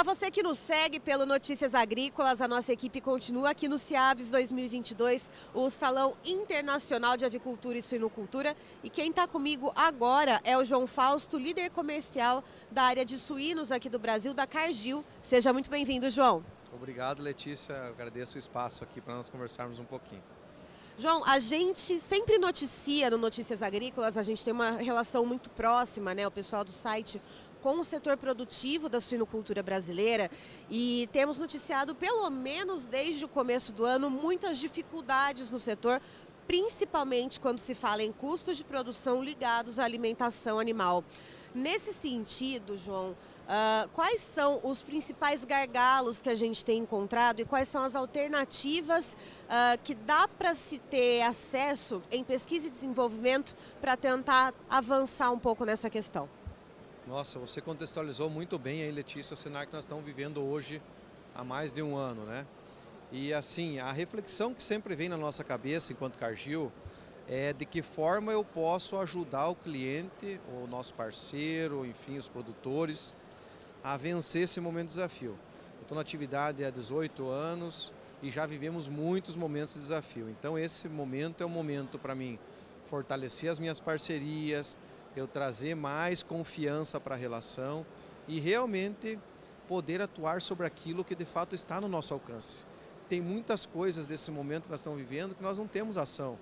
Olá, 0.00 0.14
você 0.14 0.30
que 0.30 0.42
nos 0.42 0.58
segue 0.58 0.98
pelo 0.98 1.26
Notícias 1.26 1.74
Agrícolas. 1.74 2.40
A 2.40 2.48
nossa 2.48 2.72
equipe 2.72 3.02
continua 3.02 3.50
aqui 3.50 3.68
no 3.68 3.78
Ciaves 3.78 4.30
2022, 4.30 5.30
o 5.52 5.68
Salão 5.68 6.16
Internacional 6.24 7.18
de 7.18 7.26
Avicultura 7.26 7.76
e 7.76 7.82
Suinocultura. 7.82 8.56
E 8.82 8.88
quem 8.88 9.10
está 9.10 9.28
comigo 9.28 9.70
agora 9.76 10.40
é 10.42 10.56
o 10.56 10.64
João 10.64 10.86
Fausto, 10.86 11.36
líder 11.36 11.68
comercial 11.68 12.42
da 12.70 12.84
área 12.84 13.04
de 13.04 13.18
suínos 13.18 13.70
aqui 13.70 13.90
do 13.90 13.98
Brasil, 13.98 14.32
da 14.32 14.46
Cargill. 14.46 15.04
Seja 15.20 15.52
muito 15.52 15.68
bem-vindo, 15.68 16.08
João. 16.08 16.42
Obrigado, 16.72 17.22
Letícia. 17.22 17.74
Eu 17.74 17.92
agradeço 17.92 18.36
o 18.36 18.38
espaço 18.38 18.82
aqui 18.82 19.02
para 19.02 19.14
nós 19.14 19.28
conversarmos 19.28 19.78
um 19.78 19.84
pouquinho. 19.84 20.22
João, 20.96 21.24
a 21.26 21.38
gente 21.38 21.98
sempre 22.00 22.38
noticia 22.38 23.08
no 23.10 23.16
Notícias 23.16 23.62
Agrícolas, 23.62 24.18
a 24.18 24.22
gente 24.22 24.44
tem 24.44 24.52
uma 24.52 24.72
relação 24.72 25.24
muito 25.24 25.48
próxima, 25.48 26.14
né? 26.14 26.26
O 26.26 26.30
pessoal 26.30 26.62
do 26.62 26.72
site 26.72 27.20
com 27.60 27.78
o 27.80 27.84
setor 27.84 28.16
produtivo 28.16 28.88
da 28.88 29.00
suinocultura 29.00 29.62
brasileira 29.62 30.30
e 30.70 31.08
temos 31.12 31.38
noticiado, 31.38 31.94
pelo 31.94 32.28
menos 32.30 32.86
desde 32.86 33.24
o 33.24 33.28
começo 33.28 33.72
do 33.72 33.84
ano, 33.84 34.10
muitas 34.10 34.58
dificuldades 34.58 35.50
no 35.50 35.60
setor, 35.60 36.00
principalmente 36.46 37.38
quando 37.38 37.58
se 37.58 37.74
fala 37.74 38.02
em 38.02 38.12
custos 38.12 38.56
de 38.56 38.64
produção 38.64 39.22
ligados 39.22 39.78
à 39.78 39.84
alimentação 39.84 40.58
animal. 40.58 41.04
Nesse 41.54 41.92
sentido, 41.92 42.78
João, 42.78 43.10
uh, 43.10 43.88
quais 43.92 44.20
são 44.20 44.60
os 44.62 44.82
principais 44.82 45.44
gargalos 45.44 46.20
que 46.20 46.28
a 46.28 46.34
gente 46.34 46.64
tem 46.64 46.78
encontrado 46.78 47.40
e 47.40 47.44
quais 47.44 47.68
são 47.68 47.82
as 47.82 47.96
alternativas 47.96 49.16
uh, 49.44 49.78
que 49.82 49.94
dá 49.94 50.28
para 50.28 50.54
se 50.54 50.78
ter 50.78 51.22
acesso 51.22 52.02
em 52.10 52.22
pesquisa 52.22 52.68
e 52.68 52.70
desenvolvimento 52.70 53.56
para 53.80 53.96
tentar 53.96 54.54
avançar 54.68 55.32
um 55.32 55.38
pouco 55.38 55.64
nessa 55.64 55.90
questão? 55.90 56.28
Nossa, 57.06 57.38
você 57.38 57.60
contextualizou 57.60 58.28
muito 58.28 58.58
bem 58.58 58.82
aí, 58.82 58.90
Letícia, 58.92 59.34
o 59.34 59.36
cenário 59.36 59.68
que 59.68 59.74
nós 59.74 59.84
estamos 59.84 60.04
vivendo 60.04 60.42
hoje 60.42 60.82
há 61.34 61.42
mais 61.42 61.72
de 61.72 61.82
um 61.82 61.96
ano, 61.96 62.24
né? 62.24 62.46
E 63.10 63.32
assim, 63.32 63.78
a 63.78 63.90
reflexão 63.90 64.52
que 64.52 64.62
sempre 64.62 64.94
vem 64.94 65.08
na 65.08 65.16
nossa 65.16 65.42
cabeça 65.42 65.92
enquanto 65.92 66.18
Cargill 66.18 66.70
é 67.26 67.54
de 67.54 67.64
que 67.64 67.80
forma 67.82 68.30
eu 68.30 68.44
posso 68.44 68.98
ajudar 68.98 69.48
o 69.48 69.54
cliente, 69.54 70.38
o 70.62 70.66
nosso 70.66 70.92
parceiro, 70.92 71.86
enfim, 71.86 72.18
os 72.18 72.28
produtores, 72.28 73.14
a 73.82 73.96
vencer 73.96 74.42
esse 74.42 74.60
momento 74.60 74.88
de 74.88 74.94
desafio. 74.94 75.38
Eu 75.78 75.82
estou 75.82 75.94
na 75.94 76.02
atividade 76.02 76.64
há 76.64 76.70
18 76.70 77.28
anos 77.28 77.94
e 78.22 78.30
já 78.30 78.44
vivemos 78.44 78.88
muitos 78.88 79.34
momentos 79.34 79.74
de 79.74 79.80
desafio. 79.80 80.28
Então 80.28 80.58
esse 80.58 80.86
momento 80.86 81.42
é 81.42 81.46
um 81.46 81.50
momento 81.50 81.98
para 81.98 82.14
mim 82.14 82.38
fortalecer 82.84 83.50
as 83.50 83.58
minhas 83.58 83.80
parcerias, 83.80 84.76
eu 85.16 85.26
trazer 85.26 85.74
mais 85.74 86.22
confiança 86.22 87.00
para 87.00 87.14
a 87.14 87.18
relação 87.18 87.84
e 88.28 88.38
realmente 88.38 89.18
poder 89.68 90.00
atuar 90.00 90.42
sobre 90.42 90.66
aquilo 90.66 91.04
que 91.04 91.14
de 91.14 91.24
fato 91.24 91.54
está 91.54 91.80
no 91.80 91.88
nosso 91.88 92.14
alcance. 92.14 92.64
Tem 93.08 93.20
muitas 93.20 93.66
coisas 93.66 94.06
desse 94.06 94.30
momento 94.30 94.64
que 94.64 94.70
nós 94.70 94.80
estamos 94.80 94.98
vivendo 94.98 95.34
que 95.34 95.42
nós 95.42 95.58
não 95.58 95.66
temos 95.66 95.98
ação. 95.98 96.38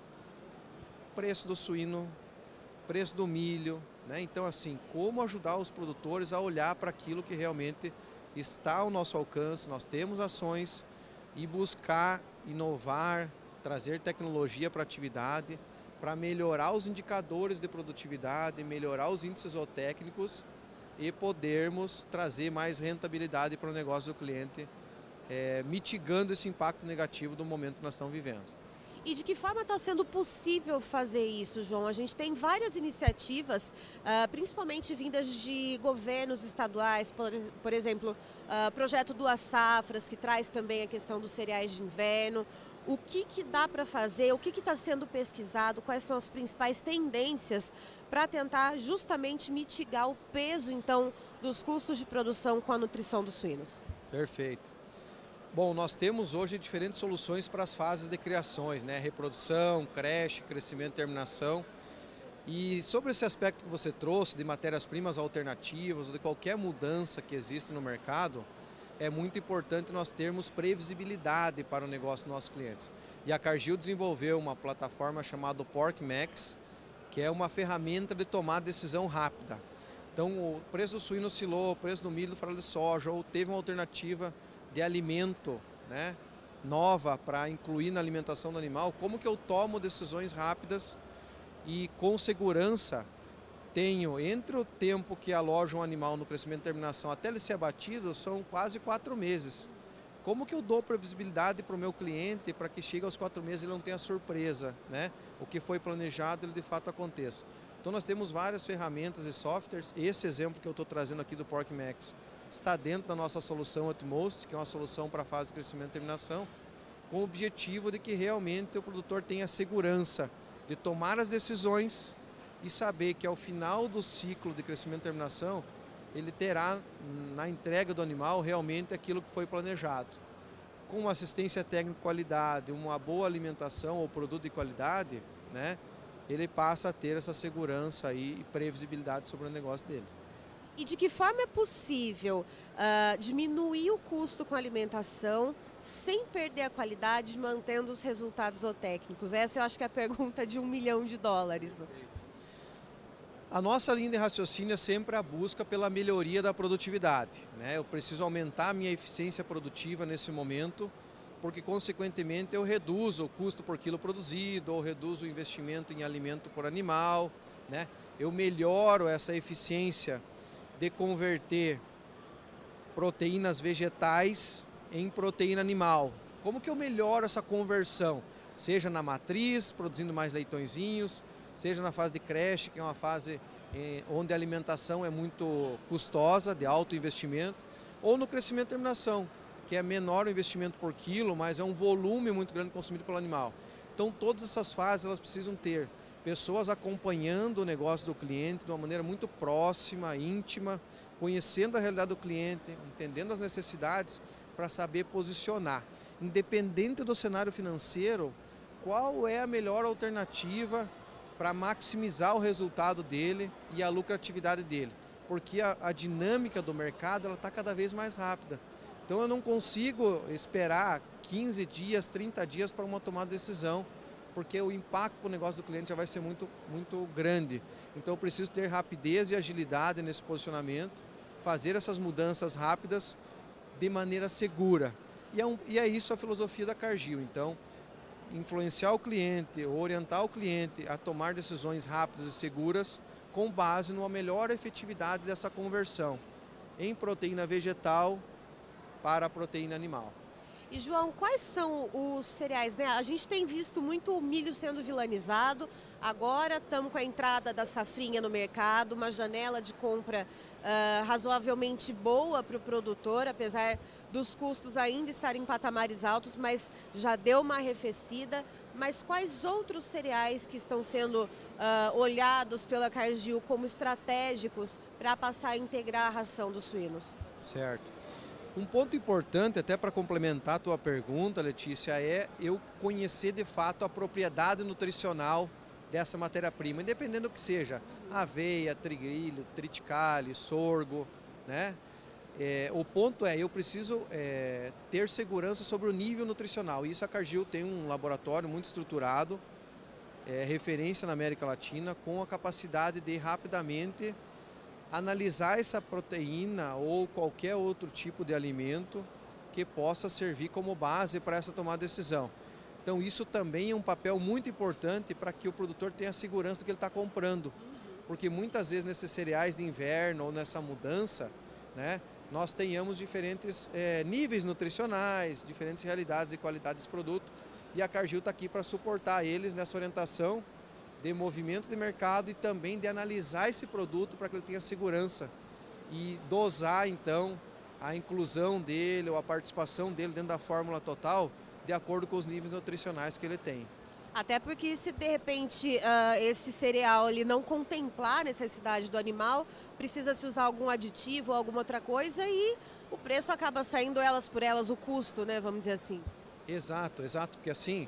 Preço 1.15 1.47
do 1.47 1.55
suíno, 1.55 2.07
preço 2.87 3.15
do 3.15 3.25
milho, 3.27 3.81
né? 4.07 4.21
Então 4.21 4.45
assim, 4.45 4.79
como 4.93 5.21
ajudar 5.23 5.57
os 5.57 5.71
produtores 5.71 6.31
a 6.33 6.39
olhar 6.39 6.75
para 6.75 6.89
aquilo 6.89 7.23
que 7.23 7.35
realmente 7.35 7.91
está 8.35 8.77
ao 8.77 8.89
nosso 8.89 9.17
alcance, 9.17 9.67
nós 9.67 9.85
temos 9.85 10.19
ações 10.19 10.85
e 11.35 11.45
buscar 11.45 12.21
inovar, 12.47 13.31
trazer 13.61 13.99
tecnologia 13.99 14.69
para 14.69 14.81
a 14.81 14.83
atividade 14.83 15.59
para 15.99 16.15
melhorar 16.15 16.71
os 16.71 16.87
indicadores 16.87 17.59
de 17.59 17.67
produtividade, 17.67 18.63
melhorar 18.63 19.09
os 19.09 19.23
índices 19.23 19.51
zootécnicos 19.51 20.43
e 20.97 21.11
podermos 21.11 22.07
trazer 22.11 22.49
mais 22.49 22.79
rentabilidade 22.79 23.57
para 23.57 23.69
o 23.69 23.73
negócio 23.73 24.13
do 24.13 24.17
cliente, 24.17 24.67
é, 25.29 25.63
mitigando 25.63 26.33
esse 26.33 26.47
impacto 26.47 26.85
negativo 26.85 27.35
do 27.35 27.45
momento 27.45 27.77
que 27.77 27.83
nós 27.83 27.93
estamos 27.93 28.13
vivendo. 28.13 28.55
E 29.05 29.15
de 29.15 29.23
que 29.23 29.33
forma 29.33 29.61
está 29.61 29.79
sendo 29.79 30.03
possível 30.03 30.81
fazer 30.81 31.25
isso, 31.25 31.63
João? 31.63 31.87
A 31.87 31.93
gente 31.93 32.15
tem 32.15 32.33
várias 32.33 32.75
iniciativas, 32.75 33.73
uh, 34.01 34.27
principalmente 34.29 34.93
vindas 34.93 35.41
de 35.41 35.79
governos 35.81 36.43
estaduais, 36.43 37.11
por, 37.63 37.73
exemplo, 37.73 38.11
uh, 38.11 38.71
projeto 38.71 39.13
Duas 39.13 39.39
Safras, 39.39 40.09
que 40.09 40.17
traz 40.17 40.49
também 40.49 40.83
a 40.83 40.87
questão 40.87 41.19
dos 41.19 41.31
cereais 41.31 41.71
de 41.71 41.81
inverno. 41.81 42.45
O 42.87 42.97
que, 42.97 43.25
que 43.25 43.43
dá 43.43 43.67
para 43.67 43.85
fazer? 43.85 44.33
O 44.33 44.39
que 44.39 44.49
está 44.49 44.75
sendo 44.75 45.05
pesquisado? 45.05 45.81
Quais 45.81 46.03
são 46.03 46.17
as 46.17 46.27
principais 46.27 46.81
tendências 46.81 47.71
para 48.09 48.27
tentar 48.27 48.77
justamente 48.77 49.51
mitigar 49.51 50.09
o 50.09 50.15
peso, 50.33 50.71
então, 50.71 51.13
dos 51.41 51.61
custos 51.61 51.97
de 51.97 52.05
produção 52.05 52.59
com 52.59 52.73
a 52.73 52.77
nutrição 52.77 53.23
dos 53.23 53.35
suínos? 53.35 53.75
Perfeito. 54.09 54.73
Bom, 55.53 55.73
nós 55.73 55.95
temos 55.95 56.33
hoje 56.33 56.57
diferentes 56.57 56.99
soluções 56.99 57.47
para 57.47 57.63
as 57.63 57.73
fases 57.73 58.07
de 58.07 58.17
criações, 58.17 58.83
né? 58.83 58.99
Reprodução, 58.99 59.87
creche, 59.93 60.41
crescimento 60.43 60.93
terminação. 60.93 61.65
E 62.47 62.81
sobre 62.81 63.11
esse 63.11 63.25
aspecto 63.25 63.63
que 63.63 63.69
você 63.69 63.91
trouxe 63.91 64.35
de 64.35 64.43
matérias-primas 64.43 65.17
alternativas 65.17 66.07
ou 66.07 66.13
de 66.13 66.19
qualquer 66.19 66.55
mudança 66.55 67.21
que 67.21 67.35
existe 67.35 67.71
no 67.71 67.81
mercado, 67.81 68.45
é 68.99 69.09
muito 69.09 69.39
importante 69.39 69.93
nós 69.93 70.11
termos 70.11 70.49
previsibilidade 70.49 71.63
para 71.63 71.85
o 71.85 71.87
negócio 71.87 72.25
dos 72.25 72.33
nossos 72.33 72.49
clientes. 72.49 72.91
E 73.25 73.31
a 73.31 73.39
Cargill 73.39 73.77
desenvolveu 73.77 74.37
uma 74.37 74.55
plataforma 74.55 75.23
chamada 75.23 75.63
PorkMax, 75.63 76.57
que 77.09 77.21
é 77.21 77.31
uma 77.31 77.47
ferramenta 77.47 78.13
de 78.13 78.25
tomar 78.25 78.59
decisão 78.59 79.07
rápida. 79.07 79.57
Então, 80.13 80.31
o 80.31 80.61
preço 80.71 80.95
do 80.95 80.99
suíno 80.99 81.27
oscilou, 81.27 81.71
o 81.71 81.75
preço 81.75 82.03
do 82.03 82.11
milho 82.11 82.31
do 82.31 82.35
farelo 82.35 82.57
de 82.57 82.63
soja, 82.63 83.09
ou 83.09 83.23
teve 83.23 83.49
uma 83.49 83.57
alternativa 83.57 84.33
de 84.73 84.81
alimento 84.81 85.61
né, 85.89 86.15
nova 86.63 87.17
para 87.17 87.49
incluir 87.49 87.91
na 87.91 87.99
alimentação 87.99 88.51
do 88.51 88.57
animal, 88.57 88.93
como 88.99 89.17
que 89.17 89.27
eu 89.27 89.37
tomo 89.37 89.79
decisões 89.79 90.33
rápidas 90.33 90.97
e 91.65 91.89
com 91.97 92.17
segurança 92.17 93.05
tenho 93.79 94.19
entre 94.19 94.57
o 94.57 94.65
tempo 94.65 95.15
que 95.15 95.31
aloja 95.31 95.77
um 95.77 95.81
animal 95.81 96.17
no 96.17 96.25
crescimento 96.25 96.59
e 96.59 96.63
terminação 96.63 97.09
até 97.09 97.29
ele 97.29 97.39
ser 97.39 97.53
abatido, 97.53 98.13
são 98.13 98.43
quase 98.43 98.77
quatro 98.77 99.15
meses. 99.15 99.69
Como 100.21 100.45
que 100.45 100.53
eu 100.53 100.61
dou 100.61 100.83
previsibilidade 100.83 101.63
para 101.63 101.77
o 101.77 101.79
meu 101.79 101.93
cliente 101.93 102.51
para 102.51 102.67
que 102.67 102.81
chegue 102.81 103.05
aos 103.05 103.15
quatro 103.15 103.41
meses 103.41 103.63
ele 103.63 103.71
não 103.71 103.79
tenha 103.79 103.97
surpresa, 103.97 104.75
né? 104.89 105.13
O 105.39 105.45
que 105.45 105.61
foi 105.61 105.79
planejado 105.79 106.45
ele 106.45 106.51
de 106.51 106.61
fato 106.61 106.89
aconteça. 106.89 107.45
Então 107.79 107.89
nós 107.89 108.03
temos 108.03 108.31
várias 108.31 108.65
ferramentas 108.65 109.23
e 109.23 109.31
softwares. 109.31 109.93
Esse 109.95 110.27
exemplo 110.27 110.61
que 110.61 110.67
eu 110.67 110.71
estou 110.71 110.85
trazendo 110.85 111.21
aqui 111.21 111.33
do 111.33 111.45
PorkMax 111.45 112.13
está 112.51 112.75
dentro 112.75 113.07
da 113.07 113.15
nossa 113.15 113.39
solução 113.39 113.87
Utmost, 113.87 114.45
que 114.45 114.55
é 114.55 114.57
uma 114.57 114.65
solução 114.65 115.09
para 115.09 115.21
a 115.21 115.25
fase 115.25 115.51
de 115.51 115.53
crescimento 115.53 115.91
e 115.91 115.93
terminação, 115.93 116.45
com 117.09 117.19
o 117.19 117.23
objetivo 117.23 117.89
de 117.89 117.97
que 117.97 118.13
realmente 118.13 118.77
o 118.77 118.83
produtor 118.83 119.23
tenha 119.23 119.47
segurança 119.47 120.29
de 120.67 120.75
tomar 120.75 121.17
as 121.17 121.29
decisões 121.29 122.13
e 122.63 122.69
saber 122.69 123.13
que 123.13 123.25
ao 123.25 123.35
final 123.35 123.87
do 123.87 124.03
ciclo 124.03 124.53
de 124.53 124.61
crescimento 124.63 125.01
e 125.01 125.03
terminação, 125.03 125.63
ele 126.13 126.31
terá 126.31 126.81
na 127.35 127.47
entrega 127.47 127.93
do 127.93 128.01
animal 128.01 128.41
realmente 128.41 128.93
aquilo 128.93 129.21
que 129.21 129.31
foi 129.31 129.45
planejado. 129.45 130.17
Com 130.89 130.99
uma 130.99 131.11
assistência 131.11 131.63
técnica 131.63 131.97
de 131.97 132.01
qualidade, 132.01 132.71
uma 132.71 132.97
boa 132.97 133.27
alimentação 133.27 133.97
ou 133.97 134.09
produto 134.09 134.43
de 134.43 134.49
qualidade, 134.49 135.21
né, 135.53 135.77
ele 136.27 136.47
passa 136.47 136.89
a 136.89 136.93
ter 136.93 137.17
essa 137.17 137.33
segurança 137.33 138.13
e 138.13 138.45
previsibilidade 138.51 139.27
sobre 139.27 139.47
o 139.47 139.49
negócio 139.49 139.87
dele. 139.87 140.05
E 140.77 140.85
de 140.85 140.95
que 140.95 141.09
forma 141.09 141.41
é 141.41 141.47
possível 141.47 142.45
uh, 142.75 143.17
diminuir 143.17 143.91
o 143.91 143.97
custo 143.97 144.45
com 144.45 144.55
a 144.55 144.57
alimentação 144.57 145.53
sem 145.81 146.25
perder 146.27 146.63
a 146.63 146.69
qualidade, 146.69 147.37
mantendo 147.37 147.91
os 147.91 148.01
resultados 148.01 148.61
zootécnicos? 148.61 149.33
Essa 149.33 149.59
eu 149.59 149.63
acho 149.63 149.77
que 149.77 149.83
é 149.83 149.87
a 149.87 149.89
pergunta 149.89 150.45
de 150.47 150.57
um 150.57 150.65
milhão 150.65 151.05
de 151.05 151.17
dólares. 151.17 151.75
Né? 151.77 151.85
A 153.51 153.63
nossa 153.63 153.91
linha 153.95 154.11
de 154.11 154.17
raciocínio 154.17 154.75
é 154.75 154.77
sempre 154.77 155.15
a 155.15 155.23
busca 155.23 155.65
pela 155.65 155.89
melhoria 155.89 156.39
da 156.39 156.53
produtividade. 156.53 157.39
Né? 157.57 157.77
Eu 157.77 157.83
preciso 157.83 158.23
aumentar 158.23 158.69
a 158.69 158.73
minha 158.73 158.91
eficiência 158.91 159.43
produtiva 159.43 160.05
nesse 160.05 160.31
momento, 160.31 160.91
porque 161.41 161.59
consequentemente 161.59 162.55
eu 162.55 162.61
reduzo 162.61 163.25
o 163.25 163.29
custo 163.29 163.63
por 163.63 163.75
quilo 163.75 163.97
produzido, 163.97 164.71
ou 164.71 164.81
reduzo 164.81 165.25
o 165.25 165.27
investimento 165.27 165.91
em 165.91 166.03
alimento 166.03 166.47
por 166.51 166.63
animal, 166.63 167.31
né? 167.67 167.87
eu 168.19 168.31
melhoro 168.31 169.07
essa 169.07 169.35
eficiência 169.35 170.21
de 170.79 170.91
converter 170.91 171.81
proteínas 172.93 173.59
vegetais 173.59 174.67
em 174.91 175.09
proteína 175.09 175.59
animal. 175.59 176.13
Como 176.43 176.61
que 176.61 176.69
eu 176.69 176.75
melhoro 176.75 177.25
essa 177.25 177.41
conversão? 177.41 178.21
Seja 178.53 178.91
na 178.91 179.01
matriz, 179.01 179.71
produzindo 179.71 180.13
mais 180.13 180.33
leitõezinhos, 180.33 181.23
seja 181.59 181.81
na 181.81 181.91
fase 181.91 182.13
de 182.13 182.19
creche, 182.19 182.69
que 182.69 182.79
é 182.79 182.83
uma 182.83 182.93
fase 182.93 183.39
eh, 183.75 184.01
onde 184.09 184.31
a 184.31 184.35
alimentação 184.35 185.05
é 185.05 185.09
muito 185.09 185.77
custosa, 185.89 186.55
de 186.55 186.65
alto 186.65 186.95
investimento, 186.95 187.65
ou 188.01 188.17
no 188.17 188.25
crescimento 188.25 188.67
e 188.67 188.69
terminação, 188.69 189.29
que 189.67 189.75
é 189.75 189.83
menor 189.83 190.25
o 190.25 190.29
investimento 190.29 190.77
por 190.79 190.93
quilo, 190.93 191.35
mas 191.35 191.59
é 191.59 191.63
um 191.63 191.73
volume 191.73 192.31
muito 192.31 192.53
grande 192.53 192.69
consumido 192.69 193.03
pelo 193.03 193.17
animal. 193.17 193.53
Então 193.93 194.09
todas 194.09 194.41
essas 194.41 194.71
fases 194.71 195.05
elas 195.05 195.19
precisam 195.19 195.53
ter 195.53 195.89
pessoas 196.23 196.69
acompanhando 196.69 197.59
o 197.59 197.65
negócio 197.65 198.05
do 198.05 198.15
cliente 198.15 198.63
de 198.63 198.71
uma 198.71 198.77
maneira 198.77 199.03
muito 199.03 199.27
próxima, 199.27 200.15
íntima, 200.15 200.79
conhecendo 201.19 201.77
a 201.77 201.81
realidade 201.81 202.07
do 202.07 202.15
cliente, 202.15 202.71
entendendo 202.87 203.33
as 203.33 203.41
necessidades 203.41 204.21
para 204.55 204.69
saber 204.69 205.03
posicionar. 205.03 205.83
Independente 206.21 207.03
do 207.03 207.13
cenário 207.13 207.51
financeiro, 207.51 208.33
qual 208.81 209.27
é 209.27 209.41
a 209.41 209.47
melhor 209.47 209.83
alternativa 209.83 210.89
para 211.39 211.53
maximizar 211.53 212.35
o 212.35 212.39
resultado 212.39 213.01
dele 213.01 213.49
e 213.73 213.81
a 213.81 213.89
lucratividade 213.89 214.61
dele. 214.61 214.91
Porque 215.27 215.61
a, 215.61 215.75
a 215.81 215.91
dinâmica 215.91 216.61
do 216.61 216.73
mercado 216.73 217.33
está 217.33 217.49
cada 217.49 217.73
vez 217.73 217.93
mais 217.93 218.15
rápida. 218.15 218.59
Então 219.05 219.19
eu 219.19 219.27
não 219.27 219.41
consigo 219.41 220.21
esperar 220.29 221.01
15 221.23 221.65
dias, 221.65 222.07
30 222.07 222.45
dias 222.45 222.71
para 222.71 222.85
uma 222.85 222.99
tomada 222.99 223.31
de 223.31 223.37
decisão 223.37 223.85
porque 224.33 224.61
o 224.61 224.71
impacto 224.71 225.15
para 225.17 225.27
o 225.27 225.31
negócio 225.31 225.61
do 225.61 225.65
cliente 225.65 225.89
já 225.89 225.95
vai 225.95 226.07
ser 226.07 226.19
muito, 226.19 226.47
muito 226.71 227.07
grande. 227.15 227.61
Então 227.95 228.13
eu 228.13 228.17
preciso 228.17 228.49
ter 228.51 228.67
rapidez 228.67 229.31
e 229.31 229.35
agilidade 229.35 230.01
nesse 230.01 230.23
posicionamento, 230.23 231.03
fazer 231.43 231.75
essas 231.75 231.99
mudanças 231.99 232.55
rápidas 232.55 233.17
de 233.79 233.89
maneira 233.89 234.29
segura. 234.29 234.93
E 235.33 235.41
é, 235.41 235.45
um, 235.45 235.57
e 235.67 235.77
é 235.77 235.87
isso 235.87 236.13
a 236.13 236.17
filosofia 236.17 236.65
da 236.65 236.75
Cargill. 236.75 237.21
Então, 237.21 237.57
influenciar 238.33 238.93
o 238.93 238.99
cliente, 238.99 239.65
orientar 239.65 240.23
o 240.23 240.29
cliente 240.29 240.87
a 240.87 240.97
tomar 240.97 241.33
decisões 241.33 241.85
rápidas 241.85 242.27
e 242.27 242.31
seguras 242.31 242.99
com 243.31 243.51
base 243.51 243.93
numa 243.93 244.09
melhor 244.09 244.51
efetividade 244.51 245.23
dessa 245.23 245.49
conversão 245.49 246.19
em 246.77 246.95
proteína 246.95 247.45
vegetal 247.45 248.19
para 249.03 249.25
a 249.25 249.29
proteína 249.29 249.75
animal. 249.75 250.11
E 250.71 250.77
João, 250.77 251.11
quais 251.11 251.41
são 251.41 251.89
os 251.91 252.27
cereais? 252.27 252.77
Né? 252.77 252.85
A 252.85 253.01
gente 253.01 253.27
tem 253.27 253.43
visto 253.43 253.81
muito 253.81 254.15
o 254.15 254.21
milho 254.21 254.53
sendo 254.53 254.83
vilanizado. 254.83 255.67
Agora 255.99 256.57
estamos 256.57 256.91
com 256.91 256.97
a 256.97 257.03
entrada 257.03 257.51
da 257.51 257.65
safrinha 257.65 258.21
no 258.21 258.29
mercado, 258.29 258.93
uma 258.93 259.11
janela 259.11 259.61
de 259.61 259.73
compra 259.73 260.27
uh, 260.59 261.05
razoavelmente 261.05 261.91
boa 261.91 262.43
para 262.43 262.57
o 262.57 262.59
produtor, 262.59 263.27
apesar 263.27 263.79
dos 264.11 264.35
custos 264.35 264.77
ainda 264.77 265.11
estarem 265.11 265.41
em 265.41 265.45
patamares 265.45 266.03
altos, 266.03 266.35
mas 266.35 266.73
já 266.93 267.15
deu 267.15 267.41
uma 267.41 267.55
arrefecida. 267.55 268.43
Mas 268.75 269.03
quais 269.03 269.43
outros 269.43 269.85
cereais 269.85 270.47
que 270.47 270.55
estão 270.55 270.81
sendo 270.81 271.23
uh, 271.23 271.97
olhados 271.97 272.63
pela 272.63 272.89
Cargill 272.89 273.41
como 273.41 273.65
estratégicos 273.65 274.79
para 274.97 275.17
passar 275.17 275.49
a 275.49 275.57
integrar 275.57 276.07
a 276.07 276.09
ração 276.09 276.51
dos 276.51 276.65
suínos? 276.65 277.03
Certo. 277.41 277.91
Um 278.57 278.65
ponto 278.65 278.95
importante, 278.95 279.59
até 279.59 279.77
para 279.77 279.91
complementar 279.91 280.55
a 280.55 280.59
tua 280.59 280.77
pergunta, 280.77 281.41
Letícia, 281.41 282.01
é 282.01 282.27
eu 282.39 282.59
conhecer 282.81 283.31
de 283.31 283.45
fato 283.45 283.85
a 283.85 283.89
propriedade 283.89 284.63
nutricional 284.63 285.49
dessa 285.91 286.17
matéria-prima, 286.17 286.81
independendo 286.81 287.29
do 287.29 287.33
que 287.33 287.39
seja, 287.41 287.81
aveia, 288.11 288.75
trigrilho, 288.75 289.45
triticale, 289.55 290.33
sorgo, 290.33 291.07
né? 291.47 291.75
É, 292.37 292.69
o 292.73 292.83
ponto 292.83 293.25
é, 293.25 293.37
eu 293.37 293.49
preciso 293.49 294.01
é, 294.11 294.71
ter 294.91 295.09
segurança 295.09 295.63
sobre 295.63 295.89
o 295.89 295.91
nível 295.91 296.25
nutricional. 296.25 296.85
Isso 296.85 297.03
a 297.03 297.07
Cargill 297.07 297.45
tem 297.45 297.63
um 297.63 297.87
laboratório 297.87 298.47
muito 298.47 298.65
estruturado, 298.65 299.39
é, 300.27 300.43
referência 300.43 301.05
na 301.05 301.13
América 301.13 301.45
Latina, 301.45 301.95
com 301.95 302.21
a 302.21 302.27
capacidade 302.27 303.01
de 303.01 303.17
rapidamente 303.17 304.13
analisar 304.91 305.59
essa 305.59 305.81
proteína 305.81 306.75
ou 306.75 307.07
qualquer 307.07 307.55
outro 307.55 307.89
tipo 307.89 308.25
de 308.25 308.33
alimento 308.33 309.05
que 309.51 309.65
possa 309.65 310.09
servir 310.09 310.49
como 310.49 310.73
base 310.75 311.19
para 311.19 311.37
essa 311.37 311.51
tomada 311.51 311.79
de 311.79 311.85
decisão. 311.85 312.29
Então 312.81 313.01
isso 313.01 313.25
também 313.25 313.71
é 313.71 313.75
um 313.75 313.81
papel 313.81 314.19
muito 314.19 314.49
importante 314.49 315.13
para 315.13 315.31
que 315.33 315.47
o 315.47 315.53
produtor 315.53 315.91
tenha 315.91 316.13
segurança 316.13 316.59
do 316.59 316.65
que 316.65 316.71
ele 316.71 316.77
está 316.77 316.89
comprando. 316.89 317.51
Porque 318.07 318.29
muitas 318.29 318.71
vezes 318.71 318.85
nesses 318.85 319.11
cereais 319.11 319.55
de 319.55 319.63
inverno 319.63 320.25
ou 320.25 320.31
nessa 320.31 320.59
mudança, 320.59 321.29
né, 321.75 322.01
nós 322.31 322.53
tenhamos 322.53 322.97
diferentes 322.97 323.69
é, 323.73 324.03
níveis 324.03 324.43
nutricionais, 324.43 325.43
diferentes 325.43 325.83
realidades 325.83 326.31
e 326.31 326.37
qualidade 326.37 326.77
desse 326.77 326.89
produto. 326.89 327.31
E 327.75 327.81
a 327.81 327.87
Cargill 327.87 328.19
está 328.19 328.31
aqui 328.31 328.47
para 328.47 328.63
suportar 328.63 329.25
eles 329.25 329.53
nessa 329.53 329.77
orientação 329.77 330.43
de 331.01 331.13
movimento 331.13 331.67
de 331.67 331.75
mercado 331.75 332.29
e 332.29 332.33
também 332.33 332.77
de 332.77 332.87
analisar 332.87 333.49
esse 333.49 333.65
produto 333.65 334.17
para 334.17 334.27
que 334.27 334.35
ele 334.35 334.43
tenha 334.43 334.59
segurança 334.59 335.29
e 335.91 336.19
dosar 336.29 336.87
então 336.87 337.39
a 337.81 337.95
inclusão 337.95 338.59
dele 338.59 339.09
ou 339.09 339.17
a 339.17 339.23
participação 339.23 339.91
dele 339.91 340.13
dentro 340.13 340.29
da 340.29 340.37
fórmula 340.37 340.79
total 340.79 341.31
de 341.65 341.73
acordo 341.73 342.05
com 342.05 342.17
os 342.17 342.25
níveis 342.25 342.51
nutricionais 342.51 343.17
que 343.17 343.25
ele 343.25 343.37
tem. 343.37 343.67
Até 344.19 344.37
porque 344.37 344.75
se 344.75 344.91
de 344.91 345.07
repente 345.07 345.77
uh, 345.77 346.19
esse 346.19 346.51
cereal 346.51 347.09
ele 347.09 347.23
não 347.23 347.41
contemplar 347.41 348.19
a 348.19 348.23
necessidade 348.25 348.91
do 348.91 348.97
animal, 348.97 349.47
precisa 349.77 350.13
se 350.13 350.25
usar 350.25 350.43
algum 350.43 350.69
aditivo 350.69 351.31
ou 351.31 351.37
alguma 351.37 351.59
outra 351.59 351.79
coisa 351.79 352.27
e 352.27 352.57
o 352.91 352.97
preço 352.97 353.31
acaba 353.31 353.63
saindo 353.63 353.97
elas 353.97 354.27
por 354.27 354.43
elas, 354.43 354.69
o 354.69 354.75
custo, 354.75 355.25
né, 355.25 355.39
vamos 355.39 355.61
dizer 355.61 355.71
assim. 355.71 356.01
Exato, 356.45 357.01
exato, 357.01 357.37
porque 357.37 357.49
assim, 357.49 357.87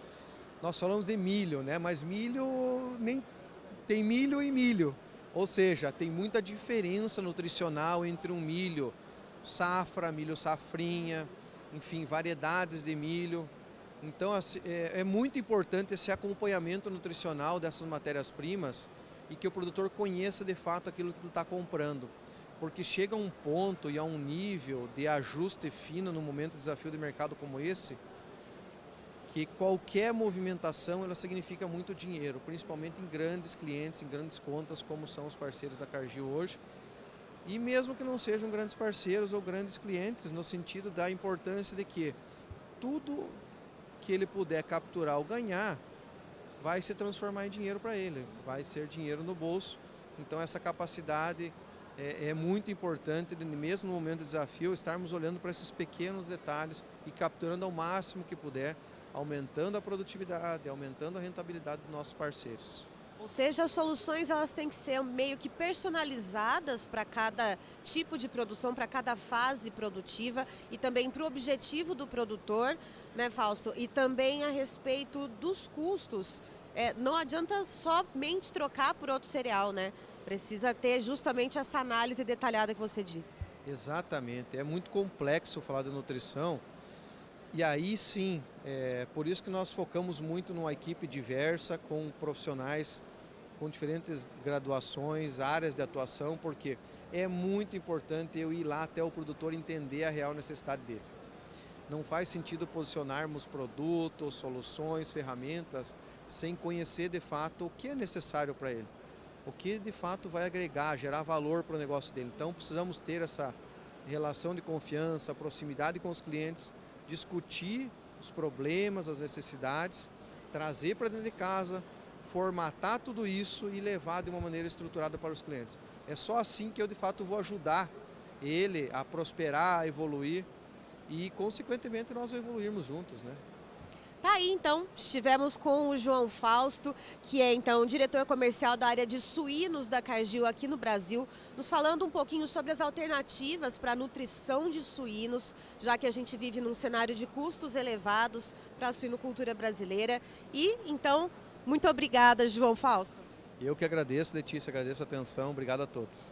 nós 0.62 0.80
falamos 0.80 1.06
de 1.06 1.18
milho, 1.18 1.62
né? 1.64 1.78
Mas 1.78 2.02
milho 2.02 2.96
nem 2.98 3.22
tem 3.86 4.02
milho 4.02 4.42
e 4.42 4.54
milho. 4.54 4.96
Ou 5.34 5.46
seja, 5.46 5.92
tem 5.92 6.10
muita 6.10 6.42
diferença 6.42 7.22
nutricional 7.22 8.06
entre 8.06 8.32
um 8.32 8.40
milho 8.40 8.94
safra, 9.44 10.14
milho 10.14 10.38
safrinha, 10.38 11.28
enfim, 11.74 12.06
variedades 12.06 12.82
de 12.84 12.96
milho. 12.96 13.50
Então 14.04 14.34
assim, 14.34 14.60
é, 14.66 15.02
é 15.02 15.04
muito 15.04 15.38
importante 15.38 15.94
esse 15.94 16.12
acompanhamento 16.12 16.90
nutricional 16.90 17.60
dessas 17.60 17.88
matérias-primas 17.88 18.90
e 19.30 19.36
que 19.36 19.48
o 19.48 19.52
produtor 19.52 19.90
conheça 19.90 20.44
de 20.44 20.56
fato 20.56 20.90
aquilo 20.90 21.14
que 21.14 21.20
ele 21.20 21.28
está 21.28 21.46
comprando. 21.46 22.10
Porque 22.60 22.84
chega 22.84 23.16
a 23.16 23.18
um 23.18 23.30
ponto 23.30 23.90
e 23.90 23.98
a 23.98 24.04
um 24.04 24.18
nível 24.18 24.88
de 24.96 25.08
ajuste 25.08 25.72
fino 25.72 26.12
no 26.12 26.22
momento 26.22 26.52
de 26.52 26.58
desafio 26.58 26.92
de 26.92 26.98
mercado 26.98 27.36
como 27.36 27.60
esse, 27.60 27.98
que 29.30 29.46
qualquer 29.46 30.14
movimentação 30.14 31.04
ela 31.04 31.16
significa 31.16 31.66
muito 31.68 31.96
dinheiro, 31.96 32.42
principalmente 32.46 33.02
em 33.02 33.08
grandes 33.08 33.56
clientes, 33.56 34.02
em 34.02 34.08
grandes 34.08 34.38
contas, 34.38 34.82
como 34.82 35.08
são 35.08 35.26
os 35.26 35.34
parceiros 35.34 35.78
da 35.78 35.86
Cargill 35.86 36.28
hoje. 36.28 36.60
E 37.48 37.58
mesmo 37.58 37.96
que 37.96 38.04
não 38.04 38.20
sejam 38.20 38.52
grandes 38.52 38.76
parceiros 38.76 39.34
ou 39.34 39.42
grandes 39.42 39.78
clientes, 39.78 40.32
no 40.32 40.44
sentido 40.44 40.92
da 40.92 41.10
importância 41.10 41.76
de 41.76 41.84
que 41.84 42.14
tudo 42.80 43.30
que 44.02 44.12
ele 44.12 44.26
puder 44.26 44.64
capturar 44.64 45.18
ou 45.18 45.24
ganhar 45.24 45.78
vai 46.62 46.82
se 46.82 46.94
transformar 46.94 47.48
em 47.48 47.50
dinheiro 47.50 47.80
para 47.80 47.96
ele, 47.96 48.26
vai 48.46 48.64
ser 48.64 48.88
dinheiro 48.88 49.24
no 49.24 49.34
bolso. 49.34 49.80
Então 50.20 50.40
essa 50.40 50.60
capacidade 50.60 51.54
é, 51.98 52.30
é, 52.30 52.34
muito 52.34 52.70
importante, 52.70 53.36
mesmo 53.36 53.90
no 53.90 53.96
momento 53.96 54.20
de 54.20 54.26
desafio, 54.26 54.74
estarmos 54.74 55.14
olhando 55.14 55.40
para 55.40 55.52
esses 55.52 55.72
pequenos 55.72 56.28
detalhes 56.28 56.84
e 57.06 57.12
capturando 57.12 57.66
ao 57.66 57.72
máximo 57.72 58.24
que 58.24 58.36
puder 58.36 58.76
aumentando 59.14 59.78
a 59.78 59.82
produtividade, 59.82 60.70
aumentando 60.70 61.18
a 61.18 61.22
rentabilidade 61.22 61.82
dos 61.82 61.92
nossos 61.92 62.14
parceiros. 62.14 62.86
Ou 63.22 63.28
seja, 63.28 63.66
as 63.66 63.72
soluções 63.72 64.32
elas 64.32 64.52
têm 64.52 64.68
que 64.68 64.76
ser 64.76 65.04
meio 65.04 65.38
que 65.38 65.48
personalizadas 65.48 66.88
para 66.88 67.06
cada 67.06 67.58
tipo 67.84 68.18
de 68.18 68.28
produção, 68.28 68.74
para 68.74 68.88
cada 68.88 69.16
fase 69.16 69.70
produtiva 69.70 70.48
e 70.72 70.78
também 70.78 71.08
para 71.12 71.22
o 71.22 71.28
objetivo 71.28 71.94
do 71.94 72.08
produtor, 72.08 72.76
né, 73.16 73.30
Fausto? 73.30 73.74
E 73.78 73.88
também 73.88 74.44
a 74.44 74.50
respeito 74.50 75.28
dos 75.28 75.70
custos. 75.76 76.42
É, 76.74 76.96
não 76.96 77.16
adianta 77.16 77.64
somente 77.64 78.52
trocar 78.52 78.96
por 78.96 79.08
outro 79.12 79.30
cereal, 79.30 79.72
né? 79.72 79.94
Precisa 80.26 80.74
ter 80.74 81.00
justamente 81.00 81.60
essa 81.60 81.78
análise 81.78 82.24
detalhada 82.24 82.74
que 82.74 82.80
você 82.80 83.04
disse. 83.04 83.30
Exatamente. 83.68 84.58
É 84.58 84.64
muito 84.64 84.90
complexo 84.90 85.62
falar 85.62 85.84
de 85.84 85.90
nutrição 85.92 86.60
e 87.54 87.62
aí 87.64 87.98
sim, 87.98 88.42
é 88.64 89.06
por 89.14 89.28
isso 89.28 89.44
que 89.44 89.50
nós 89.50 89.74
focamos 89.74 90.22
muito 90.22 90.54
numa 90.54 90.72
equipe 90.72 91.06
diversa, 91.06 91.78
com 91.78 92.10
profissionais 92.18 93.04
com 93.62 93.70
diferentes 93.70 94.28
graduações, 94.44 95.40
áreas 95.40 95.76
de 95.76 95.84
atuação, 95.84 96.36
porque 96.36 96.80
é 97.14 97.28
muito 97.28 97.78
importante 97.78 98.40
eu 98.40 98.52
ir 98.52 98.64
lá 98.64 98.82
até 98.82 99.04
o 99.04 99.12
produtor 99.12 99.54
entender 99.54 100.04
a 100.04 100.10
real 100.10 100.34
necessidade 100.34 100.82
dele. 100.82 101.02
Não 101.88 102.04
faz 102.04 102.28
sentido 102.28 102.66
posicionarmos 102.66 103.46
produtos, 103.46 104.34
soluções, 104.34 105.12
ferramentas 105.12 105.96
sem 106.28 106.56
conhecer 106.56 107.08
de 107.08 107.20
fato 107.20 107.68
o 107.68 107.72
que 107.78 107.90
é 107.90 107.94
necessário 107.94 108.56
para 108.56 108.72
ele, 108.72 108.88
o 109.46 109.52
que 109.52 109.78
de 109.78 109.92
fato 109.92 110.28
vai 110.28 110.44
agregar, 110.44 110.98
gerar 110.98 111.22
valor 111.22 111.62
para 111.62 111.76
o 111.76 111.80
negócio 111.80 112.16
dele. 112.16 112.32
Então 112.36 112.52
precisamos 112.52 113.00
ter 113.00 113.22
essa 113.22 113.54
relação 114.08 114.56
de 114.56 114.62
confiança, 114.64 115.36
proximidade 115.36 116.00
com 116.00 116.10
os 116.10 116.20
clientes 116.20 116.74
discutir 117.08 117.92
os 118.20 118.32
problemas, 118.32 119.08
as 119.08 119.22
necessidades, 119.22 120.10
trazer 120.52 120.96
para 120.96 121.10
dentro 121.10 121.26
de 121.26 121.32
casa, 121.32 121.84
formatar 122.32 122.98
tudo 123.00 123.28
isso 123.28 123.70
e 123.70 123.82
levar 123.82 124.24
de 124.24 124.30
uma 124.30 124.40
maneira 124.40 124.66
estruturada 124.66 125.18
para 125.18 125.34
os 125.34 125.42
clientes. 125.42 125.78
É 126.08 126.16
só 126.16 126.38
assim 126.38 126.72
que 126.72 126.82
eu 126.82 126.88
de 126.88 126.96
fato 126.96 127.26
vou 127.26 127.40
ajudar 127.40 127.90
ele 128.42 128.90
a 128.94 129.04
prosperar, 129.04 129.82
a 129.82 129.88
evoluir 129.88 130.46
e 131.10 131.30
consequentemente 131.32 132.14
nós 132.14 132.32
evoluirmos 132.32 132.86
juntos, 132.86 133.22
né? 133.22 133.34
Tá 134.22 134.34
aí 134.34 134.52
então, 134.52 134.88
estivemos 134.96 135.58
com 135.58 135.90
o 135.90 135.98
João 135.98 136.30
Fausto, 136.30 136.96
que 137.24 137.42
é 137.42 137.56
então 137.56 137.88
diretor 137.88 138.24
comercial 138.24 138.78
da 138.78 138.86
área 138.86 139.06
de 139.06 139.20
suínos 139.20 139.88
da 139.88 140.00
Cargill 140.00 140.46
aqui 140.46 140.68
no 140.68 140.78
Brasil, 140.78 141.28
nos 141.58 141.68
falando 141.68 142.06
um 142.06 142.10
pouquinho 142.10 142.48
sobre 142.48 142.72
as 142.72 142.80
alternativas 142.80 143.80
para 143.80 143.94
a 143.94 143.96
nutrição 143.96 144.70
de 144.70 144.82
suínos, 144.84 145.56
já 145.80 145.98
que 145.98 146.06
a 146.06 146.12
gente 146.12 146.38
vive 146.38 146.62
num 146.62 146.76
cenário 146.76 147.16
de 147.16 147.26
custos 147.26 147.74
elevados 147.74 148.54
para 148.78 148.90
a 148.90 148.94
suinocultura 148.94 149.56
brasileira. 149.56 150.22
E 150.54 150.78
então, 150.86 151.32
muito 151.66 151.88
obrigada, 151.88 152.48
João 152.48 152.76
Fausto. 152.76 153.16
Eu 153.60 153.76
que 153.76 153.86
agradeço, 153.86 154.36
Letícia, 154.36 154.72
agradeço 154.72 155.04
a 155.04 155.06
atenção, 155.06 155.52
obrigado 155.52 155.82
a 155.82 155.88
todos. 155.88 156.26